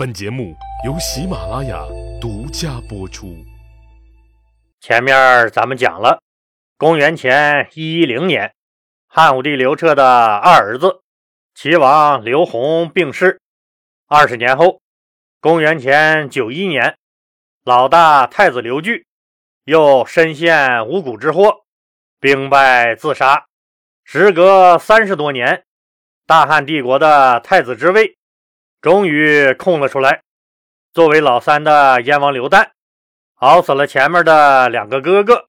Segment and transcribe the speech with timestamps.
[0.00, 1.84] 本节目由喜马拉雅
[2.22, 3.36] 独家播出。
[4.80, 6.22] 前面咱们讲了，
[6.78, 8.54] 公元前一一零年，
[9.08, 10.02] 汉武帝刘彻的
[10.38, 11.02] 二儿子
[11.54, 13.42] 齐王刘宏病逝。
[14.06, 14.80] 二十年后，
[15.38, 16.96] 公元前九一年，
[17.62, 19.04] 老大太子刘据
[19.64, 21.66] 又身陷五谷之祸，
[22.18, 23.44] 兵败自杀。
[24.04, 25.66] 时隔三十多年，
[26.26, 28.16] 大汉帝国的太子之位。
[28.80, 30.22] 终于空了出来。
[30.92, 32.68] 作为老三的燕王刘旦，
[33.36, 35.46] 熬死了前面的两个哥哥，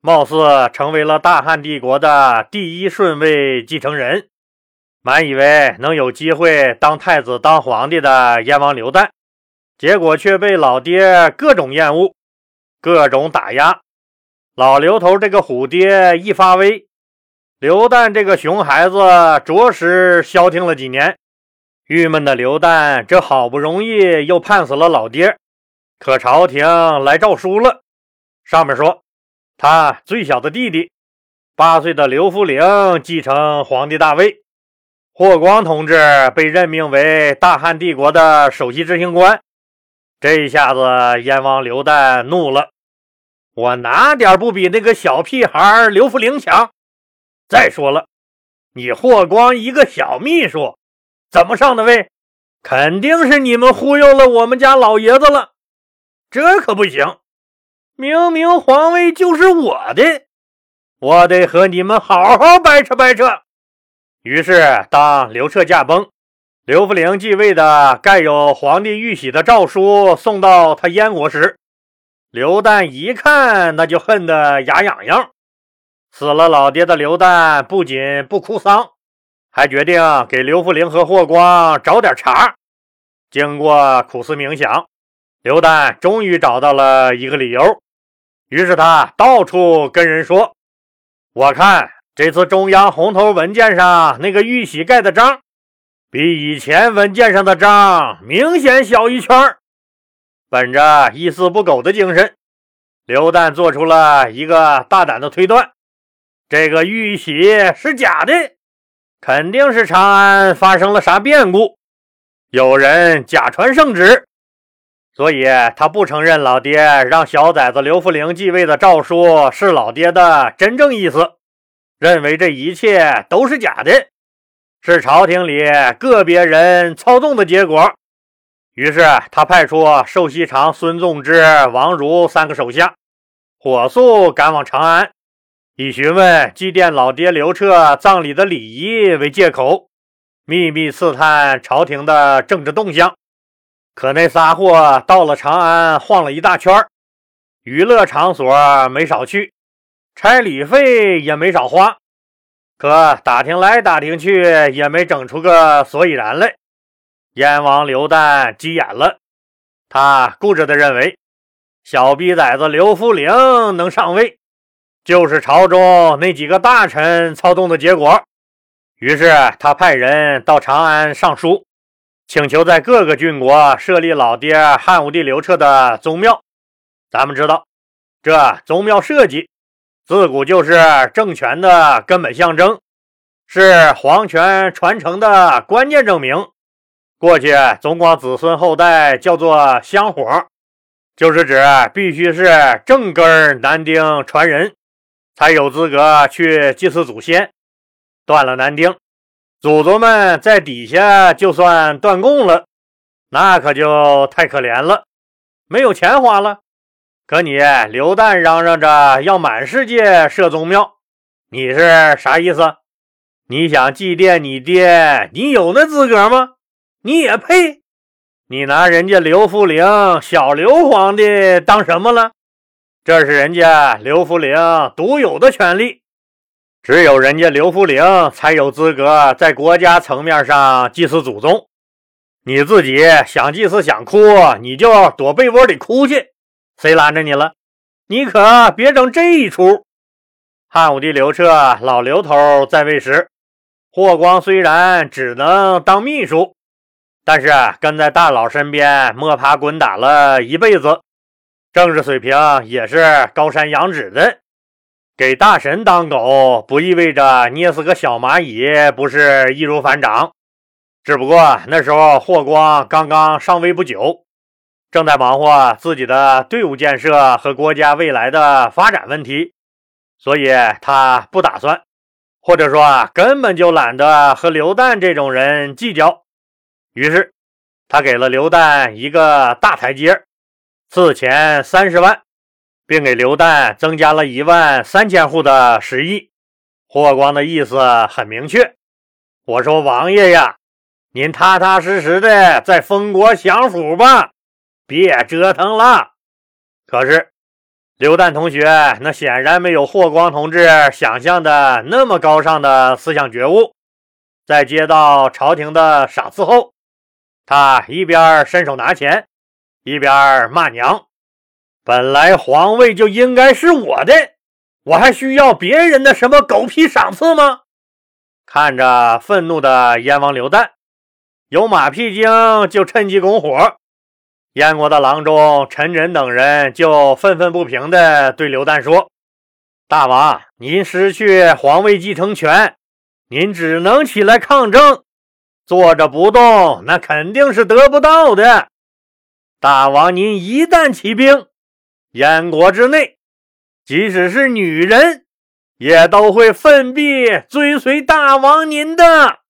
[0.00, 4.28] 貌似成为了大汉帝国的第一顺位继承人。
[5.02, 9.08] 满以为能有机会当太子、当皇帝的燕王刘旦，
[9.78, 12.14] 结果却被老爹各种厌恶、
[12.82, 13.80] 各种打压。
[14.54, 16.86] 老刘头这个虎爹一发威，
[17.58, 18.98] 刘旦这个熊孩子
[19.46, 21.16] 着实消停了几年。
[21.90, 25.36] 郁闷的刘旦，这好不容易又判死了老爹，
[25.98, 26.64] 可朝廷
[27.02, 27.82] 来诏书了，
[28.44, 29.02] 上面说
[29.56, 30.92] 他最小的弟弟
[31.56, 32.62] 八岁的刘福陵
[33.02, 34.40] 继承皇帝大位，
[35.12, 35.98] 霍光同志
[36.32, 39.40] 被任命为大汉帝国的首席执行官。
[40.20, 42.70] 这一下子，燕王刘旦怒了
[43.52, 46.70] ：“我哪点不比那个小屁孩刘福陵强？
[47.48, 48.06] 再说了，
[48.74, 50.76] 你霍光一个小秘书。”
[51.30, 52.10] 怎么上的位？
[52.62, 55.52] 肯定是你们忽悠了我们家老爷子了，
[56.30, 57.18] 这可不行！
[57.96, 60.24] 明明皇位就是我的，
[60.98, 63.42] 我得和你们好好掰扯掰扯。
[64.22, 66.10] 于是，当刘彻驾崩，
[66.66, 71.56] 刘弗陵继位的盖有皇帝玉玺的诏书送到他燕国时，
[72.30, 75.30] 刘旦一看，那就恨得牙痒痒。
[76.12, 78.90] 死了老爹的刘旦不仅不哭丧。
[79.50, 82.54] 还决定给刘福陵和霍光找点茬。
[83.30, 84.86] 经过苦思冥想，
[85.42, 87.80] 刘旦终于找到了一个理由。
[88.48, 90.56] 于是他到处跟人说
[91.34, 95.40] ：“我看这次中央红头文件上那个玉玺盖的章，
[96.10, 99.56] 比以前文件上的章明显小一圈。”
[100.50, 102.34] 本着一丝不苟的精神，
[103.06, 105.70] 刘旦做出了一个大胆的推断：
[106.48, 108.34] 这个玉玺是假的。
[109.20, 111.76] 肯定是长安发生了啥变故，
[112.50, 114.24] 有人假传圣旨，
[115.14, 115.44] 所以
[115.76, 121.32] 他不承认老爹让小崽子刘福陵继位的诏书是老爹的真正意思，
[121.98, 124.06] 认为这一切都是假的，
[124.80, 125.64] 是朝廷里
[125.98, 127.92] 个别人操纵的结果。
[128.72, 131.42] 于是他派出寿西长、孙纵之、
[131.72, 132.94] 王儒三个手下，
[133.58, 135.10] 火速赶往长安。
[135.82, 139.88] 以询问祭奠老爹刘彻葬礼的礼仪为借口，
[140.44, 143.14] 秘密刺探朝廷的政治动向。
[143.94, 146.86] 可那仨货到了长安，晃了一大圈
[147.62, 148.54] 娱乐场所
[148.90, 149.54] 没少去，
[150.14, 151.96] 差旅费也没少花。
[152.76, 154.42] 可打听来打听去，
[154.74, 156.56] 也没整出个所以然来。
[157.36, 159.16] 燕王刘旦急眼了，
[159.88, 161.16] 他固执地认为，
[161.84, 163.30] 小逼崽子刘弗陵
[163.78, 164.39] 能上位。
[165.04, 168.22] 就是朝中那几个大臣操纵的结果。
[168.96, 171.64] 于是他派人到长安上书，
[172.26, 176.42] 请求在各个郡国设立老爹汉武帝刘彻的宗庙。
[177.10, 177.64] 咱们知道，
[178.22, 179.48] 这宗庙设计
[180.06, 180.78] 自古就是
[181.14, 182.78] 政权的根本象征，
[183.46, 186.46] 是皇权传承的关键证明。
[187.18, 190.46] 过去总管子孙后代叫做香火，
[191.16, 191.62] 就是指
[191.94, 194.74] 必须是正根男丁传人。
[195.40, 197.50] 才有资格去祭祀祖先，
[198.26, 198.94] 断了男丁，
[199.58, 202.66] 祖宗们在底下就算断供了，
[203.30, 205.04] 那可就太可怜了，
[205.66, 206.58] 没有钱花了。
[207.26, 207.52] 可你
[207.88, 210.96] 刘旦嚷嚷着要满世界设宗庙，
[211.48, 212.74] 你是啥意思？
[213.48, 216.56] 你想祭奠你爹，你有那资格吗？
[217.00, 217.80] 你也配？
[218.48, 222.32] 你拿人家刘弗陵小刘皇帝当什么了？
[223.02, 224.54] 这是人家刘弗陵
[224.94, 226.02] 独有的权利，
[226.82, 231.66] 只有人家刘弗陵才有资格在国家层面上祭祀祖宗。
[232.44, 234.18] 你自己想祭祀想哭，
[234.60, 236.26] 你就躲被窝里哭去，
[236.76, 237.54] 谁拦着你了？
[238.06, 239.86] 你可别整这一出。
[240.68, 243.30] 汉武帝刘彻老刘头在位时，
[243.90, 246.54] 霍光虽然只能当秘书，
[247.24, 247.48] 但是
[247.80, 251.00] 跟在大佬身边摸爬滚打了一辈子。
[251.72, 254.40] 政治水平也是高山仰止的，
[255.16, 260.32] 给大神当狗不意味着捏死个小蚂蚁不是易如反掌。
[261.04, 264.24] 只不过那时候霍光刚刚上位不久，
[264.90, 269.54] 正在忙活自己的队伍建设和国家未来的发展问题，
[270.18, 270.48] 所以
[270.82, 271.82] 他不打算，
[272.40, 276.24] 或者说根本就懒得和刘旦这种人计较。
[276.94, 277.32] 于是，
[277.86, 280.24] 他给了刘旦一个大台阶，
[280.92, 282.22] 赐钱三十万，
[282.84, 286.32] 并给刘旦增加了一万三千户的食邑。
[286.88, 287.78] 霍光的意思
[288.08, 288.74] 很明确
[289.46, 290.56] ：“我说王爷呀，
[291.12, 294.32] 您踏踏实实的在封国享福吧，
[294.84, 296.10] 别折腾了。”
[296.88, 297.30] 可是，
[297.96, 298.64] 刘旦同学
[299.00, 303.72] 那显然没有霍光同志想象的那么高尚的思想觉悟，
[304.44, 306.74] 在接到朝廷的赏赐后。
[307.46, 309.28] 他一边伸手拿钱，
[309.90, 311.06] 一边骂娘
[311.84, 314.14] ：“本来皇位就应该是我的，
[314.84, 317.62] 我还需要别人的什么狗屁赏赐吗？”
[318.46, 320.70] 看着愤怒的燕王刘旦，
[321.48, 322.28] 有马屁精
[322.68, 323.76] 就趁机拱火。
[324.54, 329.10] 燕国的郎中陈轸等人就愤愤不平地对刘旦说
[329.86, 332.74] ：“大王，您失去皇位继承权，
[333.28, 335.04] 您只能起来抗争。”
[335.64, 338.69] 坐着不动，那肯定是得不到的。
[339.60, 341.46] 大王，您一旦起兵，
[342.12, 343.18] 燕国之内，
[343.84, 345.26] 即使是女人，
[345.76, 349.40] 也都会奋臂追随大王您的。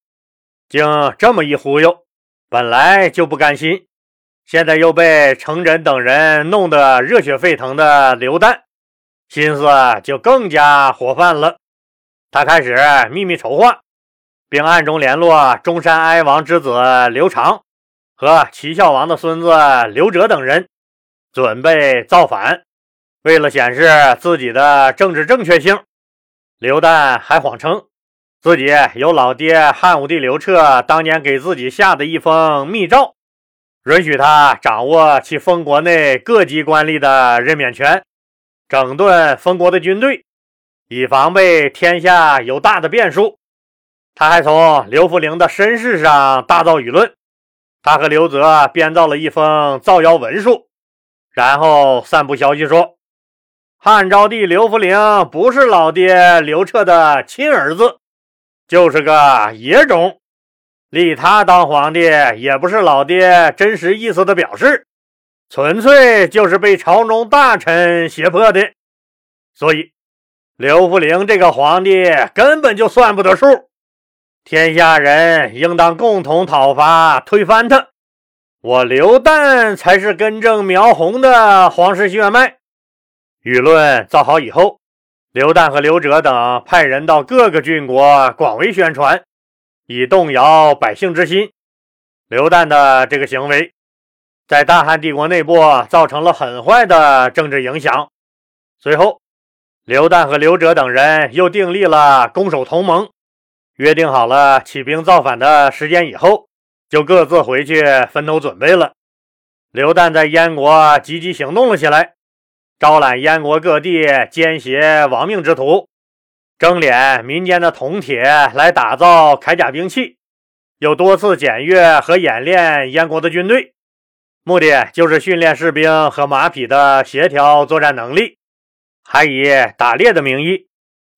[0.68, 0.84] 经
[1.16, 2.04] 这么一忽悠，
[2.48, 3.86] 本来就不甘心，
[4.44, 8.62] 现在又被程轸等人弄得热血沸腾的刘旦，
[9.28, 9.64] 心思
[10.02, 11.58] 就更加活泛了。
[12.32, 12.76] 他开始
[13.12, 13.82] 秘密筹划。
[14.48, 17.62] 并暗中联络中山哀王之子刘长
[18.20, 19.50] 和齐孝王的孙子
[19.94, 20.68] 刘哲等人，
[21.32, 22.64] 准备造反。
[23.22, 23.88] 为了显示
[24.20, 25.84] 自己的政治正确性，
[26.58, 27.86] 刘旦还谎称
[28.42, 33.14] 自己有老爹汉武帝刘彻当年给自己下的一封密诏，
[33.86, 38.04] 允许他掌握其封国内各级官吏的任免权，
[38.68, 40.26] 整顿封国的军队，
[40.88, 43.38] 以防备天下有大的变数。
[44.14, 47.14] 他还从刘弗陵的身世上大造舆论，
[47.82, 50.68] 他和刘泽编造了一封造谣文书，
[51.30, 52.98] 然后散布消息说，
[53.78, 54.98] 汉昭帝刘弗陵
[55.30, 57.96] 不是老爹刘彻的亲儿子，
[58.68, 60.20] 就是个野种，
[60.90, 62.00] 立他当皇帝
[62.36, 64.86] 也不是老爹真实意思的表示，
[65.48, 68.72] 纯粹就是被朝中大臣胁迫的，
[69.54, 69.92] 所以
[70.56, 72.04] 刘弗陵这个皇帝
[72.34, 73.69] 根本就算不得数。
[74.42, 77.88] 天下人应当共同讨伐，推翻他。
[78.62, 82.56] 我刘旦才是根正苗红的皇室血脉。
[83.42, 84.80] 舆论造好以后，
[85.32, 89.22] 刘旦和刘哲等派人到各个郡国广为宣传，
[89.86, 91.52] 以动摇百姓之心。
[92.28, 93.72] 刘旦的这个行为，
[94.48, 95.56] 在大汉帝国内部
[95.88, 98.08] 造成了很坏的政治影响。
[98.78, 99.20] 随后，
[99.84, 103.08] 刘旦和刘哲等人又订立了攻守同盟。
[103.80, 106.50] 约定好了起兵造反的时间以后，
[106.90, 107.82] 就各自回去
[108.12, 108.92] 分头准备了。
[109.70, 112.12] 刘旦在燕国积极行动了起来，
[112.78, 115.88] 招揽燕国各地奸邪亡命之徒，
[116.58, 118.22] 征敛民间的铜铁
[118.52, 120.18] 来打造铠甲兵器，
[120.80, 123.72] 又多次检阅和演练燕国的军队，
[124.44, 128.36] 目的就是训练士兵和马匹的协调作战能力，
[129.02, 129.44] 还以
[129.78, 130.66] 打猎的名义。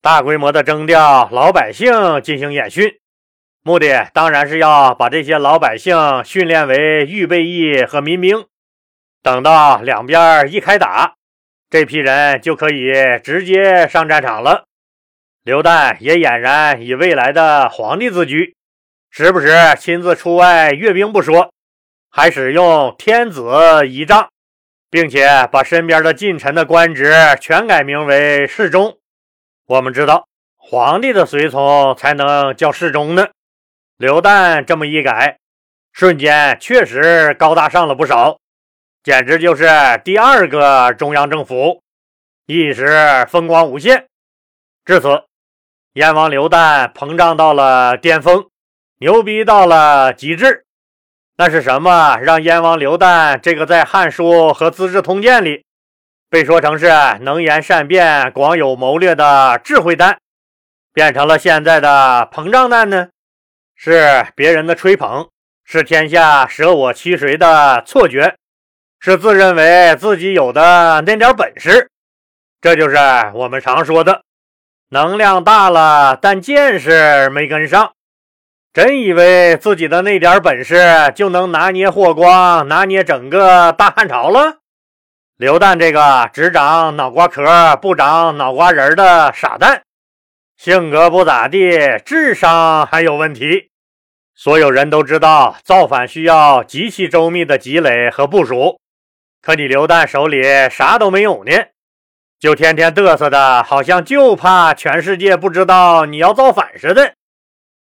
[0.02, 2.99] 大规模的征调老百姓进行演训，
[3.62, 8.44] 目的当然是要把这些老百姓训练为预备役和民兵。
[9.23, 11.14] 等到两边一开打，
[11.71, 12.92] 这批人就可以
[13.23, 14.64] 直接上战场了。
[15.44, 18.56] 刘旦也俨然以未来的皇帝自居，
[19.09, 21.52] 时不时亲自出外阅兵不说，
[22.11, 24.28] 还使用天子仪仗，
[24.90, 28.99] 并且把身边的近臣的官职全改名为侍中。
[29.73, 33.29] 我们知道，皇帝的随从才能叫侍中呢。
[33.97, 35.38] 刘旦这么一改，
[35.95, 38.37] 瞬间确实高大上了不少，
[39.02, 39.67] 简直就是
[40.05, 41.81] 第二个中央政府，
[42.45, 44.09] 一时风光无限。
[44.85, 45.25] 至此，
[45.95, 48.47] 燕王刘旦膨胀到了巅峰，
[48.99, 50.67] 牛逼到了极致。
[51.38, 55.64] 那是什么让燕王刘旦这个在《汉书》和《资治通鉴》里？
[56.33, 56.89] 被说成是
[57.21, 60.17] 能言善辩、广有谋略的智慧蛋，
[60.95, 63.11] 变成了现在的膨胀蛋呢？
[63.77, 65.29] 是别人的吹捧，
[65.62, 68.35] 是天下舍我其谁的错觉，
[68.99, 71.91] 是自认为自己有的那点本事。
[72.62, 72.97] 这就是
[73.35, 74.23] 我们常说的，
[74.89, 77.93] 能量大了，但见识没跟上。
[78.73, 84.62] 真以为自己的那点本事就能拿捏霍光，拿捏整个大汉朝了？
[85.39, 87.43] 刘旦这个只长脑瓜壳
[87.81, 89.83] 不长脑瓜仁的傻蛋，
[90.57, 91.59] 性格不咋地，
[92.05, 93.71] 智商还有问题。
[94.35, 98.79] 所有人都知道造反需要极其周密的积累和部署，
[99.41, 101.53] 可你刘旦手里啥都没有呢，
[102.39, 107.15] 就天天嘚瑟的，好像就怕全世界不知道你要造反似的，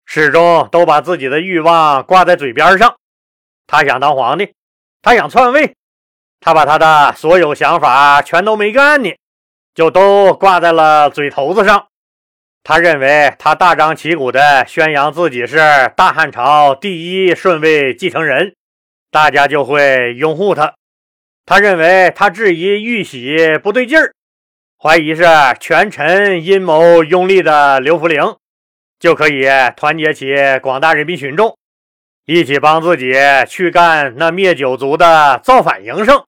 [0.07, 2.97] 始终都把自己的欲望挂在嘴边上。
[3.67, 4.55] 他想当皇帝，
[5.03, 5.77] 他想篡位，
[6.45, 9.17] 他把他的所有想法全都没干呢，
[9.75, 11.87] 就都挂在了嘴头子上。
[12.63, 15.57] 他认为他大张旗鼓地宣扬自己是
[15.97, 18.55] 大汉朝第一顺位继承人，
[19.11, 20.75] 大家就会拥护他。
[21.47, 24.13] 他认为他质疑玉玺不对劲儿，
[24.79, 25.25] 怀疑是
[25.59, 28.37] 权臣阴谋拥立的刘弗陵，
[28.99, 29.49] 就可以
[29.79, 30.27] 团结起
[30.61, 31.57] 广大人民群众，
[32.27, 33.15] 一起帮自己
[33.49, 36.23] 去干那灭九族的造反营生。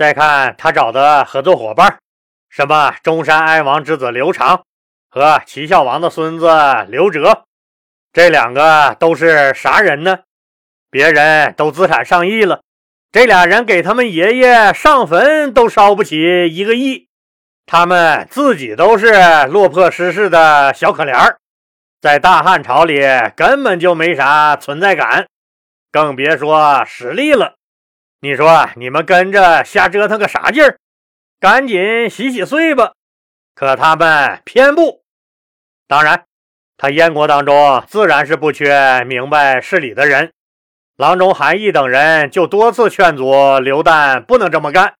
[0.00, 1.98] 再看他找的合作伙伴，
[2.48, 4.62] 什么中山哀王之子刘长。
[5.10, 6.48] 和齐孝王的孙子
[6.88, 7.42] 刘哲，
[8.10, 10.20] 这两个都是啥人呢？
[10.90, 12.62] 别人都资产上亿了，
[13.12, 16.16] 这俩人给他们爷爷上坟都烧不起
[16.50, 17.08] 一个亿，
[17.66, 19.12] 他们自己都是
[19.48, 21.36] 落魄失势的小可怜
[22.00, 23.02] 在大汉朝里
[23.36, 25.26] 根本就没啥存在感，
[25.92, 27.56] 更别说实力了。
[28.22, 30.76] 你说你们跟着瞎折腾个啥劲儿？
[31.40, 32.92] 赶紧洗洗睡吧！
[33.54, 35.02] 可他们偏不。
[35.88, 36.26] 当然，
[36.76, 40.32] 他燕国当中自然是不缺明白事理的人。
[40.98, 44.92] 郎中韩毅等人就多次劝阻刘旦不能这么干，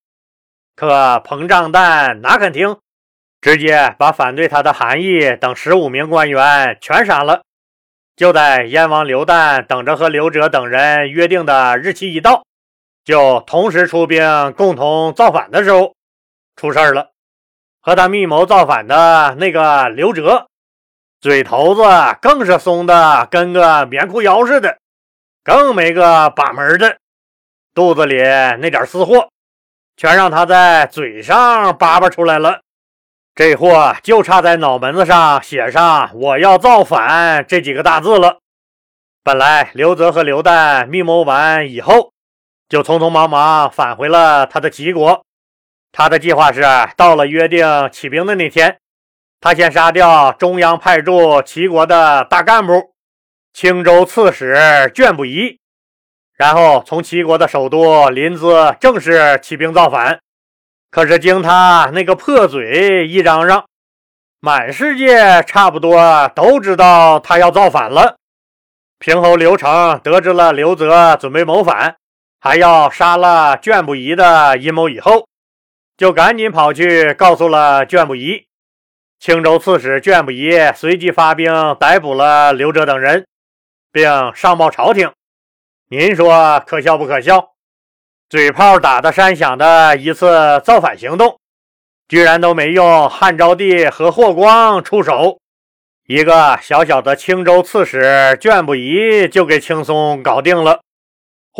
[0.75, 2.79] 可彭胀旦哪肯听，
[3.43, 7.43] 直接把反对他的韩毅等十五名官员全杀了。
[8.17, 12.45] 就在燕王刘旦等着和刘哲等人约定的日期一到，
[13.05, 15.95] 就同时出兵共同造反的时候，
[16.57, 17.11] 出事儿了。
[17.81, 20.47] 和他密谋造反的那个刘哲。
[21.21, 21.83] 嘴头子
[22.23, 24.79] 更是松的跟个棉裤腰似的，
[25.45, 26.97] 更没个把门的，
[27.75, 29.29] 肚子里那点私货，
[29.99, 32.61] 全让他在嘴上叭叭出来了。
[33.35, 38.39] 这货就差在脑门子上写上“我要造反”这几个大字了。
[39.23, 42.13] 本来刘泽和刘旦密谋完以后，
[42.71, 45.23] 就匆匆忙忙返回了他的齐国。
[45.93, 46.63] 他的计划是
[46.97, 48.79] 到了约定起兵的那天。
[49.41, 52.93] 他先杀掉中央派驻齐国的大干部
[53.53, 55.59] 青州刺史卷不疑，
[56.37, 60.21] 然后从齐国的首都临淄正式起兵造反。
[60.91, 63.65] 可是经他那个破嘴一嚷嚷，
[64.39, 68.17] 满世界差不多都知道他要造反了。
[68.99, 71.97] 平侯刘成得知了刘泽准备谋反，
[72.41, 75.29] 还要杀了卷不疑的阴谋以后，
[75.97, 78.47] 就赶紧跑去告诉了卷不疑。
[79.19, 83.27] 青州刺史卷不疑随即发兵逮捕了刘哲等人，
[83.93, 85.13] 并上报朝廷。
[85.91, 87.51] 您说可笑不可笑？
[88.31, 91.39] 嘴炮打得山响的一次造反行动，
[92.09, 95.39] 居然都没用汉昭帝和霍光出手，
[96.07, 100.81] 一个小小的青州刺史卷不疑就给轻松搞定了。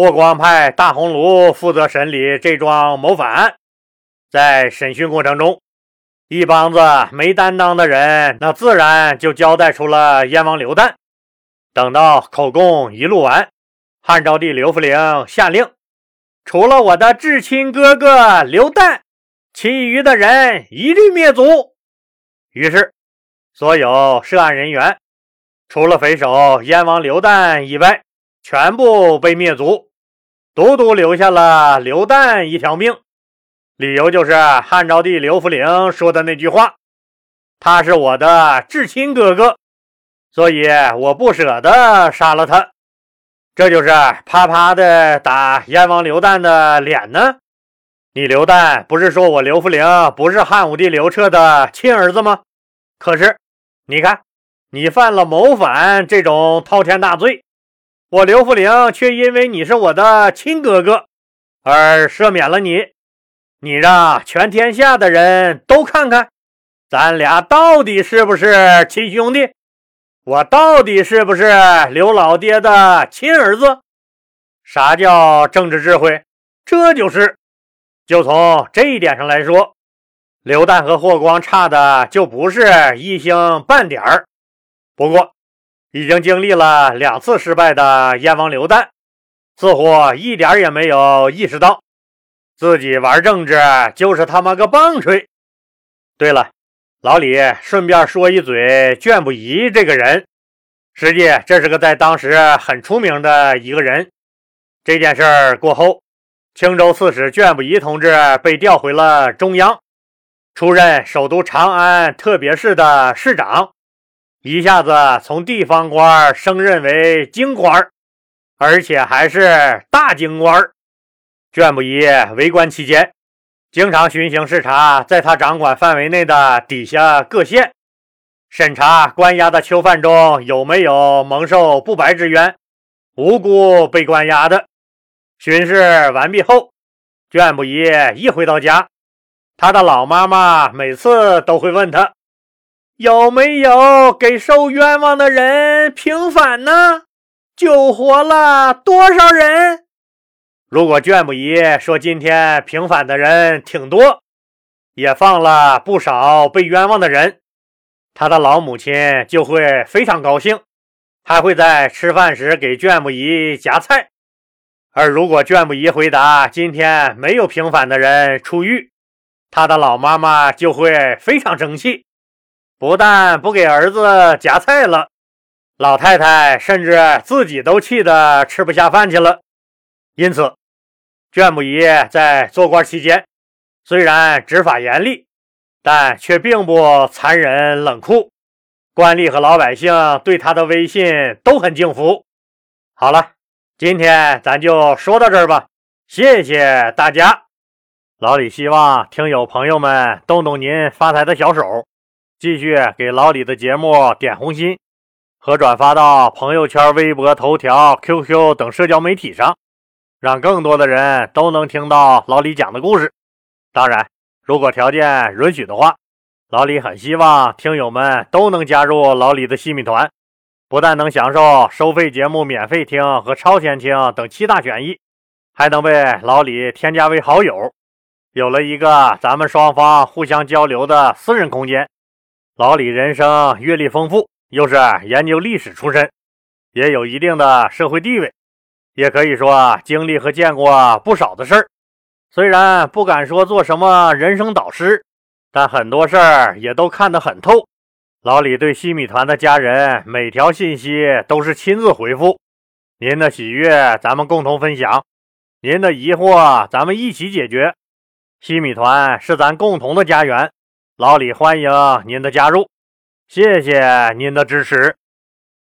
[0.01, 3.57] 霍光派大红炉负责审理这桩谋反案，
[4.31, 5.61] 在审讯过程中。
[6.29, 6.79] 一帮子
[7.13, 10.95] 没担当的人，那自然就交代出了燕王刘旦。
[11.75, 13.51] 等到口供一录完，
[14.01, 14.97] 汉昭帝刘弗陵
[15.29, 15.71] 下令，
[16.47, 19.01] 除了我的至亲哥哥刘旦，
[19.53, 21.75] 其余的人一律灭族。
[22.53, 22.95] 于是，
[23.53, 24.97] 所有涉案人员，
[25.69, 28.01] 除了匪首燕王刘旦以外，
[28.43, 29.90] 全部被灭族，
[30.55, 32.97] 独独留下了刘旦一条命。
[33.77, 36.75] 理由就是汉昭帝刘弗陵说的那句话
[37.61, 39.57] ：“他是我的至亲哥哥，
[40.33, 40.67] 所以
[40.99, 42.71] 我不舍得杀了他。”
[43.55, 43.89] 这就是
[44.27, 47.37] 啪啪的打燕王刘旦的脸呢。
[48.13, 49.85] 你刘旦不是说我刘弗陵
[50.17, 52.41] 不是汉武帝刘彻的亲儿子吗？
[52.99, 53.39] 可是
[53.87, 54.21] 你看，
[54.71, 57.45] 你犯了谋反这种滔天大罪，
[58.11, 61.07] 我刘福陵却因为你是我的亲哥哥
[61.63, 62.89] 而赦免了你。
[63.61, 66.29] 你让全天下的人都看看，
[66.89, 69.51] 咱俩到底是不是亲兄弟？
[70.25, 71.53] 我到底是不是
[71.91, 73.79] 刘老爹的亲儿子？
[74.65, 76.25] 啥叫政治智慧？
[76.65, 77.37] 这就是。
[78.07, 79.77] 就从这一点上来说，
[80.43, 82.65] 刘旦和霍光差的就不是
[82.97, 84.25] 一星半点儿。
[84.97, 85.33] 不过，
[85.93, 88.89] 已经经历了两次失败的燕王刘旦，
[89.57, 91.83] 似乎一点也没有意识到
[92.57, 93.59] 自己玩政治
[93.95, 95.27] 就是他妈个棒槌。
[96.17, 96.51] 对了，
[97.01, 100.27] 老李顺便说一嘴，卷不疑这个人，
[100.95, 104.11] 实际这是个在当时很出名的一个人。
[104.85, 106.03] 这件事儿过后，
[106.55, 109.81] 青州刺史卷不疑同志被调回了中央。
[110.55, 113.73] 出任首都长安特别市的市长，
[114.43, 114.91] 一下子
[115.23, 117.91] 从地方官升任为京官，
[118.57, 120.71] 而且还是大京官。
[121.53, 122.07] 卷不疑
[122.37, 123.13] 为官期间，
[123.71, 127.73] 经常巡行视察在他掌管范围内的底下各县，
[128.49, 132.57] 审查关押的囚犯中有没有蒙受不白之冤、
[133.17, 134.65] 无辜被关押的。
[135.39, 136.73] 巡视完毕后，
[137.29, 138.89] 卷不疑一回到家。
[139.59, 142.15] 他的老妈妈每次都会问他
[143.01, 147.05] 有没有给受冤枉的人平反呢？
[147.57, 149.87] 救活了多少人？
[150.69, 154.23] 如果卷不疑说今天平反的人挺多，
[154.93, 157.41] 也放了不少被冤枉的人，
[158.13, 158.95] 他的老母亲
[159.27, 160.61] 就会非常高兴，
[161.25, 164.11] 还会在吃饭时给卷不疑夹菜。
[164.93, 168.91] 而如果卷不疑回答今天没有平反的人出狱，
[169.51, 172.05] 他的老妈妈就会非常生气，
[172.81, 175.11] 不但不给儿子夹菜了，
[175.77, 179.43] 老太太甚至自己都气得吃不下饭去了。
[180.15, 180.55] 因此，
[181.31, 183.27] 卷不疑在做官期间，
[183.85, 185.27] 虽然执法严厉，
[185.83, 188.31] 但却并不残忍冷酷，
[188.95, 189.93] 官吏和老百姓
[190.25, 192.25] 对他的威信都很敬服。
[192.95, 193.33] 好了，
[193.77, 195.67] 今天咱就说到这儿吧，
[196.09, 197.43] 谢谢大家。
[198.17, 201.85] 老李希望听友朋友们动动您发财的小手，
[202.41, 204.79] 继续给老李的节目点红心
[205.39, 209.59] 和转发到朋友圈、微博、头条、QQ 等社交媒体上，
[210.19, 213.13] 让更多的人都能听到老李讲的故事。
[213.75, 214.09] 当然，
[214.43, 215.95] 如果条件允许的话，
[216.49, 220.11] 老李很希望听友们都能加入老李的西米团，
[220.67, 224.99] 不但能享受收费节目免费听和超前听等七大权益，
[225.53, 227.71] 还能被老李添加为好友。
[228.33, 231.87] 有了一个咱们双方互相交流的私人空间，
[232.61, 236.11] 老李人生阅历丰富，又是研究历史出身，
[236.73, 238.35] 也有一定的社会地位，
[238.93, 241.67] 也可以说经历和见过不少的事儿。
[242.31, 245.03] 虽然不敢说做什么人生导师，
[245.51, 247.67] 但很多事儿也都看得很透。
[248.21, 252.39] 老李对西米团的家人每条信息都是亲自回复，
[252.99, 255.03] 您的喜悦咱们共同分享，
[255.63, 257.75] 您的疑惑咱们一起解决。
[258.39, 260.53] 西米团是咱共同的家园，
[261.01, 261.71] 老李欢迎
[262.05, 262.69] 您的加入，
[263.27, 265.00] 谢谢您的支持。